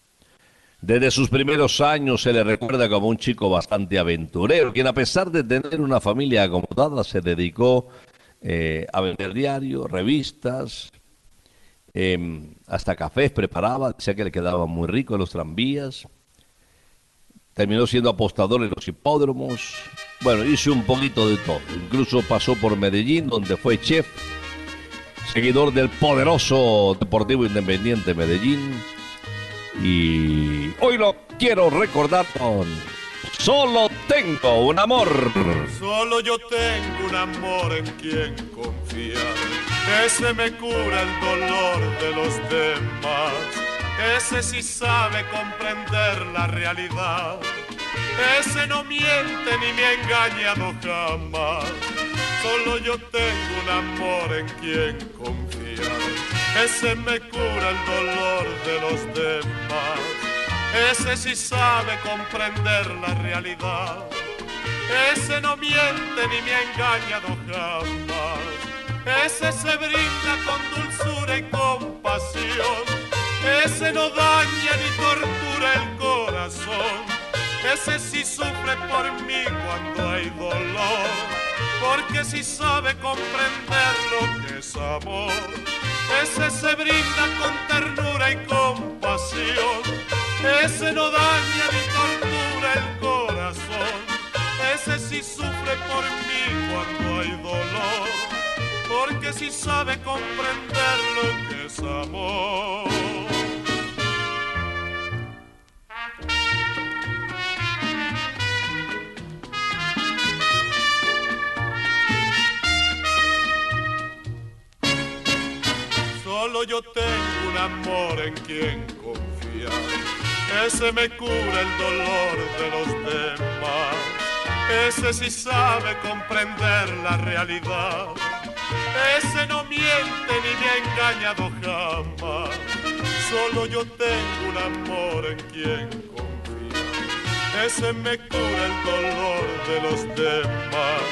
Desde 0.81 1.11
sus 1.11 1.29
primeros 1.29 1.81
años 1.81 2.23
se 2.23 2.33
le 2.33 2.43
recuerda 2.45 2.89
como 2.89 3.09
un 3.09 3.17
chico 3.17 3.49
bastante 3.49 3.99
aventurero, 3.99 4.73
quien 4.73 4.89
a 4.89 4.93
pesar 4.93 5.31
de 5.31 5.45
tener 5.45 5.81
una 5.81 6.01
familia 6.01 6.43
acomodada 6.43 7.05
se 7.05 7.21
dedicó 7.21 7.89
eh, 8.41 8.87
a 8.93 9.01
vender 9.01 9.33
diarios, 9.33 9.91
revistas, 9.91 10.91
em, 11.95 12.55
hasta 12.67 12.97
cafés 12.97 13.31
preparaba, 13.31 13.93
decía 13.93 14.15
que 14.15 14.25
le 14.25 14.33
quedaba 14.33 14.67
muy 14.67 14.89
rico 14.89 15.15
en 15.15 15.21
los 15.21 15.31
tranvías. 15.31 16.07
Terminó 17.59 17.89
siendo 17.89 18.09
apostador 18.09 18.63
en 18.63 18.71
los 18.73 18.87
hipódromos. 18.87 19.75
Bueno, 20.21 20.45
hizo 20.45 20.73
un 20.73 20.85
poquito 20.85 21.29
de 21.29 21.37
todo. 21.39 21.61
Incluso 21.75 22.23
pasó 22.23 22.55
por 22.55 22.77
Medellín, 22.77 23.27
donde 23.27 23.57
fue 23.57 23.81
chef, 23.81 24.07
seguidor 25.33 25.73
del 25.73 25.89
poderoso 25.89 26.97
Deportivo 27.01 27.45
Independiente 27.45 28.15
Medellín. 28.15 28.81
Y 29.83 30.71
hoy 30.79 30.99
lo 30.99 31.17
quiero 31.37 31.69
recordar 31.69 32.27
con 32.39 32.69
Solo 33.37 33.89
tengo 34.07 34.69
un 34.69 34.79
amor. 34.79 35.09
Solo 35.81 36.21
yo 36.21 36.39
tengo 36.39 37.09
un 37.09 37.17
amor 37.17 37.73
en 37.77 37.87
quien 37.97 38.37
confiar. 38.55 39.35
Ese 40.07 40.33
me 40.33 40.53
cura 40.53 41.03
el 41.03 41.21
dolor 41.21 41.99
de 42.01 42.11
los 42.15 42.37
demás. 42.51 43.78
Ese 43.99 44.43
sí 44.43 44.63
sabe 44.63 45.25
comprender 45.29 46.27
la 46.27 46.47
realidad. 46.47 47.39
Ese 48.39 48.67
no 48.69 48.85
miente 48.85 49.59
ni 49.61 49.73
me 49.73 49.85
ha 49.85 49.93
engañado 49.95 50.73
jamás. 50.83 51.65
Solo 52.43 52.79
yo 52.79 52.97
tengo 52.99 53.61
un 53.63 53.69
amor 53.69 54.33
en 54.33 54.49
quien 54.61 55.09
confiar. 55.19 55.99
Ese 56.65 56.95
me 56.95 57.19
cura 57.19 57.71
el 57.71 57.87
dolor 57.87 58.47
de 58.65 58.81
los 58.81 59.15
demás. 59.15 60.01
Ese 60.91 61.17
sí 61.17 61.35
sabe 61.35 61.99
comprender 62.05 62.87
la 63.01 63.15
realidad. 63.15 64.05
Ese 65.13 65.41
no 65.41 65.57
miente 65.57 66.29
ni 66.31 66.43
me 66.43 66.55
ha 66.55 66.63
engañado 66.63 67.37
jamás. 67.47 68.39
Ese 69.25 69.51
se 69.53 69.77
brinda 69.77 70.35
con 70.47 70.61
dulzura 70.75 71.39
y 71.39 71.43
compasión. 71.45 72.98
Ese 73.45 73.93
no 73.93 74.11
daña 74.11 74.73
ni 74.83 74.97
tortura 74.97 75.75
el 75.75 75.97
corazón. 75.97 77.19
Ese 77.73 77.99
sí 77.99 78.25
sufre 78.25 78.77
por 78.91 79.13
mí 79.23 79.45
cuando 79.45 80.11
hay 80.11 80.31
dolor. 80.31 81.09
Porque 81.81 82.25
sí 82.25 82.43
sabe 82.43 82.95
comprender 82.97 83.95
lo 84.11 84.47
que 84.47 84.59
es 84.59 84.75
amor. 84.77 85.33
Ese 86.23 86.51
se 86.51 86.75
brinda 86.75 87.25
con 87.41 87.55
ternura 87.69 88.33
y 88.33 88.37
compasión. 88.47 89.83
Ese 90.65 90.93
no 90.93 91.11
daña 91.11 91.65
ni 91.73 91.83
tortura 91.99 92.73
el 92.75 92.99
corazón. 92.99 93.99
Ese 94.75 94.99
sí 94.99 95.23
sufre 95.23 95.75
por 95.89 96.05
mí 96.27 96.73
cuando 96.73 97.21
hay 97.21 97.31
dolor. 97.43 98.38
Porque 98.89 99.33
sí 99.33 99.51
sabe 99.51 99.99
comprender 100.03 100.97
lo 101.17 101.49
que 101.49 101.67
es 101.67 101.79
amor. 101.81 102.89
Solo 116.25 116.65
yo 116.65 116.81
tengo 116.83 117.51
un 117.51 117.57
amor 117.59 118.21
en 118.21 118.35
quien 118.35 118.87
confiar. 119.03 119.73
Ese 120.67 120.93
me 120.93 121.11
cura 121.11 121.61
el 121.61 121.79
dolor 121.79 122.37
de 122.59 122.71
los 122.71 122.89
demás. 123.13 123.97
Ese 124.87 125.13
sí 125.13 125.31
sabe 125.31 125.97
comprender 126.01 126.89
la 126.99 127.17
realidad. 127.19 128.09
Ese 129.17 129.47
no 129.47 129.65
miente 129.65 130.33
ni 130.45 130.53
me 130.61 130.67
ha 130.69 130.77
engañado 130.85 131.51
jamás. 131.63 132.51
Solo 133.31 133.67
yo 133.67 133.85
tengo 133.85 134.41
un 134.51 134.57
amor 134.57 135.27
en 135.27 135.39
quien 135.53 135.89
confiar. 136.13 137.65
Ese 137.67 137.93
me 137.93 138.19
cura 138.19 138.67
el 138.71 138.77
dolor 138.85 139.47
de 139.69 139.77
los 139.83 140.01
demás. 140.17 141.03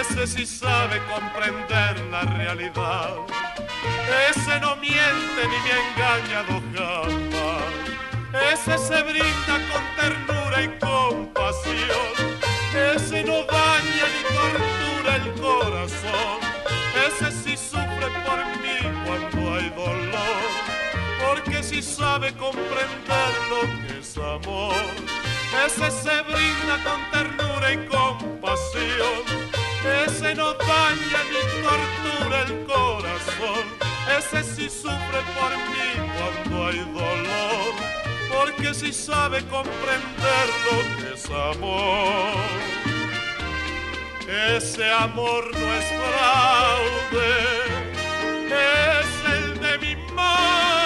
Ese 0.00 0.26
sí 0.26 0.46
sabe 0.46 1.00
comprender 1.12 2.00
la 2.10 2.22
realidad. 2.22 3.16
Ese 4.30 4.60
no 4.60 4.76
miente 4.76 5.40
ni 5.50 5.58
me 5.64 5.72
ha 5.72 5.80
engañado 5.90 6.62
jamás. 6.74 7.84
Ese 8.52 8.78
se 8.78 9.02
brinda 9.02 9.54
con 9.70 9.84
ternura 9.96 10.62
y 10.62 10.68
compasión. 10.78 12.03
Sabe 22.14 22.32
comprender 22.34 23.32
lo 23.50 23.60
que 23.82 23.98
es 23.98 24.16
amor. 24.16 24.74
Ese 25.66 25.90
se 25.90 26.22
brinda 26.22 26.76
con 26.86 27.00
ternura 27.10 27.72
y 27.72 27.78
compasión. 27.86 29.22
Ese 30.06 30.34
no 30.36 30.54
daña 30.54 31.20
ni 31.32 31.42
tortura 31.64 32.42
el 32.46 32.66
corazón. 32.66 33.64
Ese 34.16 34.44
sí 34.44 34.70
sufre 34.70 35.20
por 35.36 35.50
mí 35.72 35.90
cuando 36.16 36.66
hay 36.68 36.78
dolor. 37.00 37.74
Porque 38.32 38.74
sí 38.74 38.92
sabe 38.92 39.44
comprender 39.46 40.46
lo 40.66 40.76
que 40.96 41.14
es 41.14 41.24
amor. 41.30 42.36
Ese 44.56 44.88
amor 44.92 45.50
no 45.58 45.74
es 45.74 45.86
fraude, 45.98 47.34
es 49.00 49.32
el 49.34 49.60
de 49.60 49.78
mi 49.78 50.12
madre. 50.12 50.83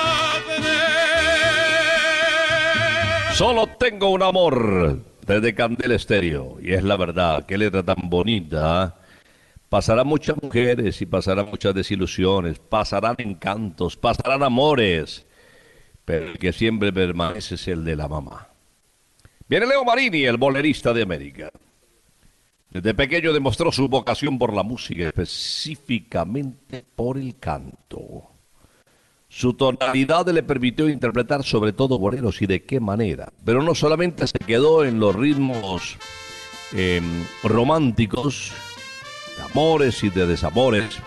Solo 3.39 3.69
tengo 3.69 4.11
un 4.11 4.25
amor 4.25 5.01
desde 5.25 5.55
Candel 5.55 5.93
Estéreo. 5.93 6.59
Y 6.61 6.73
es 6.73 6.83
la 6.83 6.97
verdad, 6.97 7.47
qué 7.47 7.57
letra 7.57 7.85
tan 7.85 8.11
bonita. 8.11 8.99
Pasarán 9.69 10.09
muchas 10.09 10.43
mujeres 10.43 11.01
y 11.01 11.07
pasarán 11.07 11.49
muchas 11.49 11.73
desilusiones, 11.73 12.59
pasarán 12.59 13.15
encantos, 13.19 13.97
pasarán 13.97 14.43
amores, 14.43 15.25
pero 16.05 16.27
el 16.27 16.39
que 16.41 16.53
siempre 16.53 16.93
permanece 16.93 17.55
es 17.55 17.69
el 17.69 17.85
de 17.85 17.95
la 17.95 18.09
mamá. 18.09 18.49
Viene 19.49 19.67
Leo 19.67 19.85
Marini, 19.85 20.25
el 20.25 20.37
bolerista 20.37 20.93
de 20.93 21.03
América. 21.03 21.53
Desde 22.71 22.93
pequeño 22.93 23.33
demostró 23.33 23.71
su 23.71 23.89
vocación 23.89 24.37
por 24.37 24.53
la 24.53 24.65
música, 24.65 25.07
específicamente 25.07 26.85
por 26.97 27.17
el 27.17 27.39
canto. 27.39 28.33
Su 29.29 29.55
tonalidad 29.55 30.27
le 30.29 30.43
permitió 30.43 30.89
interpretar 30.89 31.45
sobre 31.45 31.73
todo 31.73 31.99
boleros 31.99 32.41
y 32.41 32.47
de 32.47 32.65
qué 32.65 32.81
manera. 32.81 33.33
Pero 33.45 33.63
no 33.63 33.75
solamente 33.75 34.27
se 34.27 34.39
quedó 34.39 34.85
en 34.85 34.99
los 34.99 35.15
ritmos 35.15 35.97
eh, 36.75 37.01
románticos, 37.43 38.53
de 39.37 39.43
amores 39.43 40.03
y 40.03 40.11
de 40.11 40.27
desamores, 40.27 40.99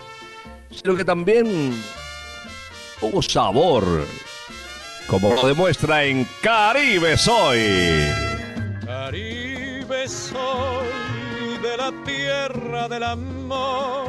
sino 0.70 0.96
que 0.96 1.04
también 1.04 1.74
hubo 3.00 3.20
sabor, 3.22 3.84
como 5.08 5.34
lo 5.34 5.46
demuestra 5.46 6.04
en 6.04 6.26
Caribe 6.40 7.16
Soy. 7.16 7.60
Caribe 8.86 10.08
soy 10.08 10.86
de 11.62 11.76
la 11.76 11.92
tierra 12.04 12.88
del 12.88 13.02
amor, 13.02 14.08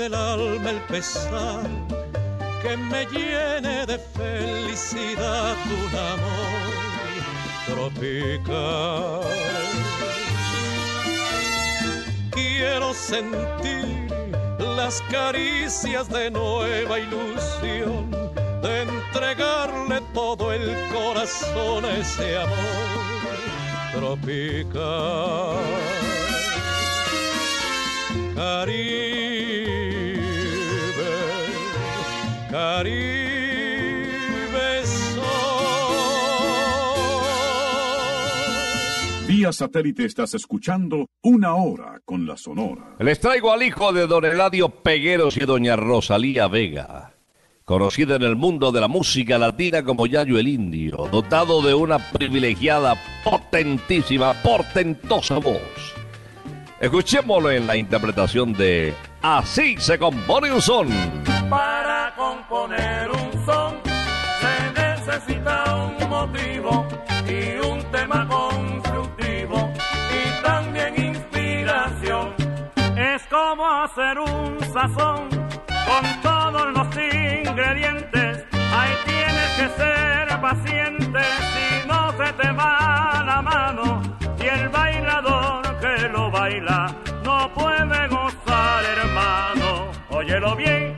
Del 0.00 0.14
alma 0.14 0.70
el 0.70 0.80
pesar, 0.88 1.60
que 2.62 2.74
me 2.74 3.04
llene 3.12 3.84
de 3.84 3.98
felicidad 3.98 5.54
un 5.78 5.92
amor 6.14 6.70
tropical. 7.68 9.20
Quiero 12.30 12.94
sentir 12.94 14.08
las 14.58 15.02
caricias 15.10 16.08
de 16.08 16.30
nueva 16.30 16.98
ilusión, 16.98 18.10
de 18.62 18.82
entregarle 18.82 20.00
todo 20.14 20.50
el 20.50 20.64
corazón 20.94 21.84
a 21.84 21.98
ese 21.98 22.38
amor 22.38 23.36
tropical. 23.92 25.58
Caribe, 28.34 29.09
Vía 39.50 39.66
satélite 39.66 40.04
estás 40.04 40.32
escuchando 40.34 41.08
Una 41.22 41.56
Hora 41.56 42.00
con 42.04 42.24
la 42.24 42.36
Sonora. 42.36 42.94
Les 43.00 43.18
traigo 43.18 43.52
al 43.52 43.64
hijo 43.64 43.92
de 43.92 44.06
don 44.06 44.24
Eladio 44.24 44.68
Pegueros 44.68 45.36
y 45.36 45.40
doña 45.40 45.74
Rosalía 45.74 46.46
Vega, 46.46 47.14
conocida 47.64 48.14
en 48.14 48.22
el 48.22 48.36
mundo 48.36 48.70
de 48.70 48.80
la 48.80 48.86
música 48.86 49.38
latina 49.38 49.82
como 49.82 50.06
Yayo 50.06 50.38
el 50.38 50.46
Indio, 50.46 51.08
dotado 51.10 51.62
de 51.62 51.74
una 51.74 51.98
privilegiada, 51.98 52.94
potentísima, 53.24 54.34
portentosa 54.34 55.38
voz. 55.38 55.94
Escuchémoslo 56.80 57.50
en 57.50 57.66
la 57.66 57.76
interpretación 57.76 58.52
de 58.52 58.94
Así 59.20 59.76
se 59.78 59.98
compone 59.98 60.52
un 60.52 60.62
son. 60.62 60.88
Para 61.50 62.14
componer 62.16 62.79
con 74.72 76.22
todos 76.22 76.72
los 76.72 76.86
ingredientes. 76.96 78.44
Ahí 78.72 78.92
tienes 79.04 79.50
que 79.56 79.68
ser 79.76 80.40
paciente 80.40 81.20
si 81.52 81.88
no 81.88 82.12
se 82.12 82.32
te 82.34 82.52
va 82.52 83.22
la 83.26 83.42
mano. 83.42 84.00
Y 84.38 84.46
el 84.46 84.68
bailador 84.68 85.62
que 85.80 86.08
lo 86.08 86.30
baila 86.30 86.94
no 87.24 87.52
puede 87.52 88.06
gozar, 88.08 88.84
hermano. 88.84 89.90
Óyelo 90.10 90.54
bien. 90.54 90.89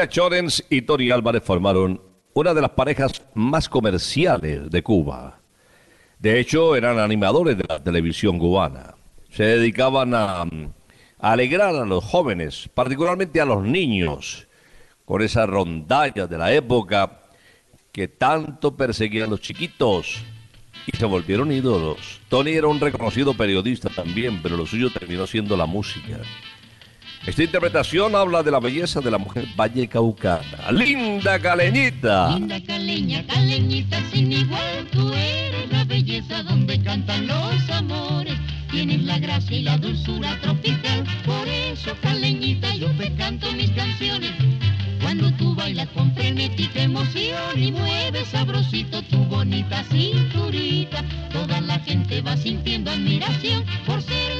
Olga 0.00 0.08
Chorens 0.08 0.64
y 0.70 0.80
Tony 0.80 1.10
Álvarez 1.10 1.42
formaron 1.44 2.00
una 2.32 2.54
de 2.54 2.62
las 2.62 2.70
parejas 2.70 3.22
más 3.34 3.68
comerciales 3.68 4.70
de 4.70 4.82
Cuba. 4.82 5.42
De 6.18 6.40
hecho, 6.40 6.74
eran 6.74 6.98
animadores 6.98 7.58
de 7.58 7.66
la 7.68 7.84
televisión 7.84 8.38
cubana. 8.38 8.94
Se 9.28 9.42
dedicaban 9.42 10.14
a, 10.14 10.46
mm, 10.46 10.72
alegrar 11.18 11.76
a 11.76 11.84
los 11.84 12.02
jóvenes, 12.02 12.70
particularmente 12.72 13.42
a 13.42 13.44
los 13.44 13.62
niños, 13.62 14.48
con 15.04 15.20
esa 15.20 15.44
rondalla 15.44 16.26
de 16.26 16.38
la 16.38 16.50
época 16.50 17.20
que 17.92 18.08
tanto 18.08 18.74
perseguían 18.74 19.26
a 19.26 19.32
los 19.32 19.42
chiquitos 19.42 20.22
y 20.86 20.96
se 20.96 21.04
volvieron 21.04 21.52
ídolos. 21.52 22.22
Tony 22.30 22.52
era 22.52 22.68
un 22.68 22.80
reconocido 22.80 23.34
periodista 23.34 23.90
también, 23.90 24.40
pero 24.42 24.56
lo 24.56 24.64
suyo 24.64 24.90
terminó 24.90 25.26
siendo 25.26 25.58
la 25.58 25.66
música. 25.66 26.20
Esta 27.26 27.42
interpretación 27.42 28.16
habla 28.16 28.42
de 28.42 28.50
la 28.50 28.60
belleza 28.60 29.00
de 29.00 29.10
la 29.10 29.18
mujer 29.18 29.46
vallecaucana. 29.54 30.72
Linda 30.72 31.38
caleñita. 31.38 32.34
Linda 32.34 32.58
caleña, 32.62 33.22
caleñita 33.26 33.98
sin 34.10 34.32
igual, 34.32 34.86
tú 34.90 35.12
eres 35.12 35.70
la 35.70 35.84
belleza 35.84 36.42
donde 36.42 36.82
cantan 36.82 37.26
los 37.26 37.70
amores. 37.70 38.34
Tienes 38.70 39.02
la 39.02 39.18
gracia 39.18 39.56
y 39.56 39.62
la 39.62 39.76
dulzura 39.76 40.38
tropical, 40.40 41.04
por 41.26 41.46
eso 41.46 41.94
caleñita 42.00 42.74
yo 42.76 42.88
te 42.96 43.12
canto 43.14 43.52
mis 43.52 43.70
canciones. 43.72 44.32
Cuando 45.02 45.30
tú 45.32 45.54
bailas 45.54 45.88
con 45.88 46.14
frenética 46.14 46.82
emoción 46.82 47.56
y 47.56 47.72
mueves 47.72 48.28
sabrosito 48.28 49.02
tu 49.02 49.18
bonita 49.24 49.84
cinturita, 49.84 51.04
toda 51.32 51.60
la 51.60 51.78
gente 51.80 52.22
va 52.22 52.36
sintiendo 52.36 52.90
admiración 52.90 53.64
por 53.86 54.00
ser 54.02 54.39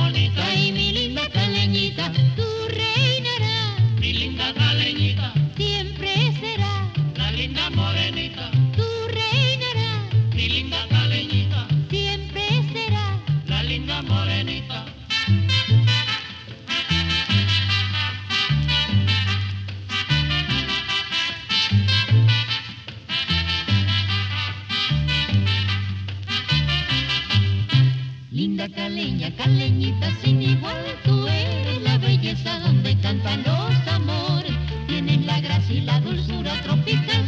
caleñita 29.37 30.09
sin 30.21 30.41
igual, 30.41 30.85
tú 31.03 31.27
eres 31.27 31.81
la 31.81 31.97
belleza 31.97 32.59
donde 32.59 32.97
cantan 32.99 33.43
los 33.43 33.93
amores. 33.93 34.53
Tienes 34.87 35.25
la 35.25 35.39
gracia 35.39 35.75
y 35.75 35.81
la 35.81 35.99
dulzura 35.99 36.53
tropical, 36.63 37.27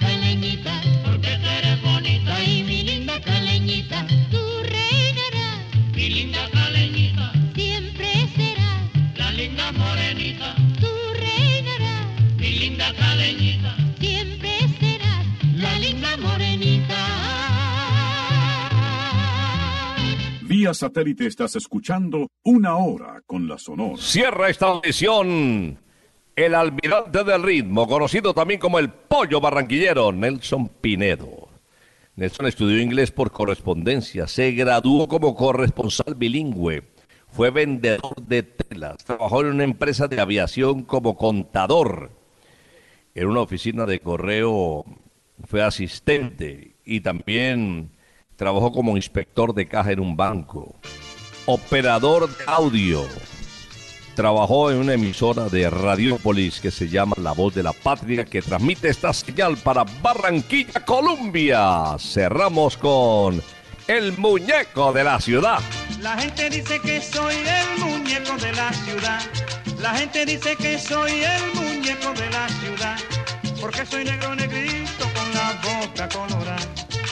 Satélite 20.73 21.27
estás 21.27 21.55
escuchando 21.55 22.27
Una 22.43 22.77
Hora 22.77 23.21
con 23.25 23.47
la 23.47 23.57
Sonora. 23.57 23.97
Cierra 23.97 24.49
esta 24.49 24.67
audición. 24.67 25.79
El 26.35 26.55
almirante 26.55 27.23
del 27.23 27.43
ritmo, 27.43 27.87
conocido 27.87 28.33
también 28.33 28.59
como 28.59 28.79
el 28.79 28.89
pollo 28.89 29.41
barranquillero, 29.41 30.11
Nelson 30.11 30.69
Pinedo. 30.69 31.49
Nelson 32.15 32.45
estudió 32.45 32.79
inglés 32.79 33.11
por 33.11 33.31
correspondencia, 33.31 34.27
se 34.27 34.51
graduó 34.51 35.07
como 35.07 35.35
corresponsal 35.35 36.15
bilingüe, 36.15 36.83
fue 37.27 37.51
vendedor 37.51 38.15
de 38.21 38.43
telas, 38.43 38.97
trabajó 39.03 39.41
en 39.41 39.47
una 39.47 39.63
empresa 39.63 40.07
de 40.07 40.19
aviación 40.19 40.83
como 40.83 41.17
contador, 41.17 42.11
en 43.15 43.27
una 43.27 43.41
oficina 43.41 43.85
de 43.85 43.99
correo 43.99 44.85
fue 45.47 45.61
asistente 45.61 46.75
y 46.85 47.01
también 47.01 47.91
trabajó 48.41 48.71
como 48.71 48.97
inspector 48.97 49.53
de 49.53 49.67
caja 49.67 49.91
en 49.91 49.99
un 49.99 50.17
banco, 50.17 50.75
operador 51.45 52.27
de 52.27 52.43
audio. 52.47 53.05
Trabajó 54.15 54.71
en 54.71 54.77
una 54.77 54.95
emisora 54.95 55.47
de 55.47 55.69
Radiopolis 55.69 56.59
que 56.59 56.71
se 56.71 56.89
llama 56.89 57.13
La 57.19 57.33
Voz 57.33 57.53
de 57.53 57.61
la 57.61 57.71
Patria 57.71 58.25
que 58.25 58.41
transmite 58.41 58.89
esta 58.89 59.13
señal 59.13 59.57
para 59.57 59.83
Barranquilla, 60.01 60.83
Colombia. 60.83 61.95
Cerramos 61.99 62.77
con 62.77 63.43
El 63.87 64.17
Muñeco 64.17 64.91
de 64.91 65.03
la 65.03 65.21
Ciudad. 65.21 65.59
La 65.99 66.17
gente 66.17 66.49
dice 66.49 66.79
que 66.79 66.99
soy 66.99 67.35
el 67.35 67.79
muñeco 67.79 68.35
de 68.37 68.53
la 68.53 68.73
ciudad. 68.73 69.21
La 69.79 69.93
gente 69.93 70.25
dice 70.25 70.55
que 70.55 70.79
soy 70.79 71.11
el 71.11 71.53
muñeco 71.53 72.11
de 72.13 72.29
la 72.31 72.49
ciudad. 72.49 72.97
Porque 73.61 73.85
soy 73.85 74.03
negro 74.03 74.33
negrito 74.33 75.05
con 75.13 75.31
la 75.31 75.61
boca 75.61 76.09
colorada. 76.09 76.90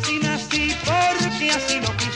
Negro 0.00 0.22
nací, 0.22 0.74
porque 0.84 1.50
así 1.50 1.80
lo 1.80 1.94
quiso 1.96 2.09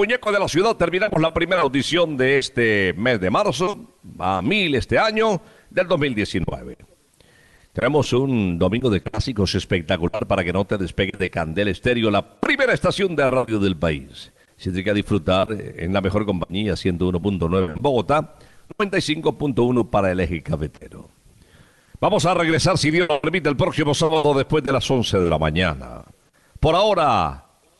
muñeco 0.00 0.32
de 0.32 0.38
la 0.38 0.48
ciudad 0.48 0.76
terminamos 0.76 1.20
la 1.20 1.34
primera 1.34 1.60
audición 1.60 2.16
de 2.16 2.38
este 2.38 2.94
mes 2.94 3.20
de 3.20 3.28
marzo, 3.28 3.78
a 4.18 4.40
mil 4.40 4.74
este 4.74 4.98
año, 4.98 5.42
del 5.68 5.88
2019. 5.88 6.78
Tenemos 7.74 8.10
un 8.14 8.58
domingo 8.58 8.88
de 8.88 9.02
clásicos 9.02 9.54
espectacular 9.54 10.26
para 10.26 10.42
que 10.42 10.54
no 10.54 10.64
te 10.64 10.78
despegues 10.78 11.18
de 11.18 11.28
Candel 11.28 11.68
Estéreo, 11.68 12.10
la 12.10 12.40
primera 12.40 12.72
estación 12.72 13.14
de 13.14 13.30
radio 13.30 13.58
del 13.58 13.76
país. 13.76 14.32
Se 14.56 14.70
tiene 14.70 14.84
que 14.84 14.94
disfrutar 14.94 15.52
eh, 15.52 15.74
en 15.84 15.92
la 15.92 16.00
mejor 16.00 16.24
compañía, 16.24 16.72
101.9 16.72 17.74
en 17.76 17.82
Bogotá, 17.82 18.36
95.1 18.78 19.90
para 19.90 20.12
el 20.12 20.20
eje 20.20 20.42
cafetero. 20.42 21.10
Vamos 22.00 22.24
a 22.24 22.32
regresar, 22.32 22.78
si 22.78 22.90
Dios 22.90 23.06
lo 23.06 23.20
permite, 23.20 23.50
el 23.50 23.56
próximo 23.56 23.92
sábado 23.92 24.32
después 24.32 24.64
de 24.64 24.72
las 24.72 24.90
11 24.90 25.18
de 25.18 25.28
la 25.28 25.38
mañana. 25.38 26.04
Por 26.58 26.74
ahora, 26.74 27.49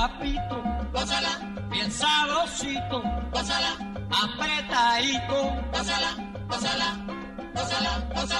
papito, 0.00 0.56
gózala, 0.94 1.32
bien 1.70 1.90
sabrosito, 1.92 3.02
apretadito, 4.22 5.38
gózala, 5.72 6.10
gózala, 6.48 6.88
gózala, 7.54 7.92
gózala, 8.14 8.39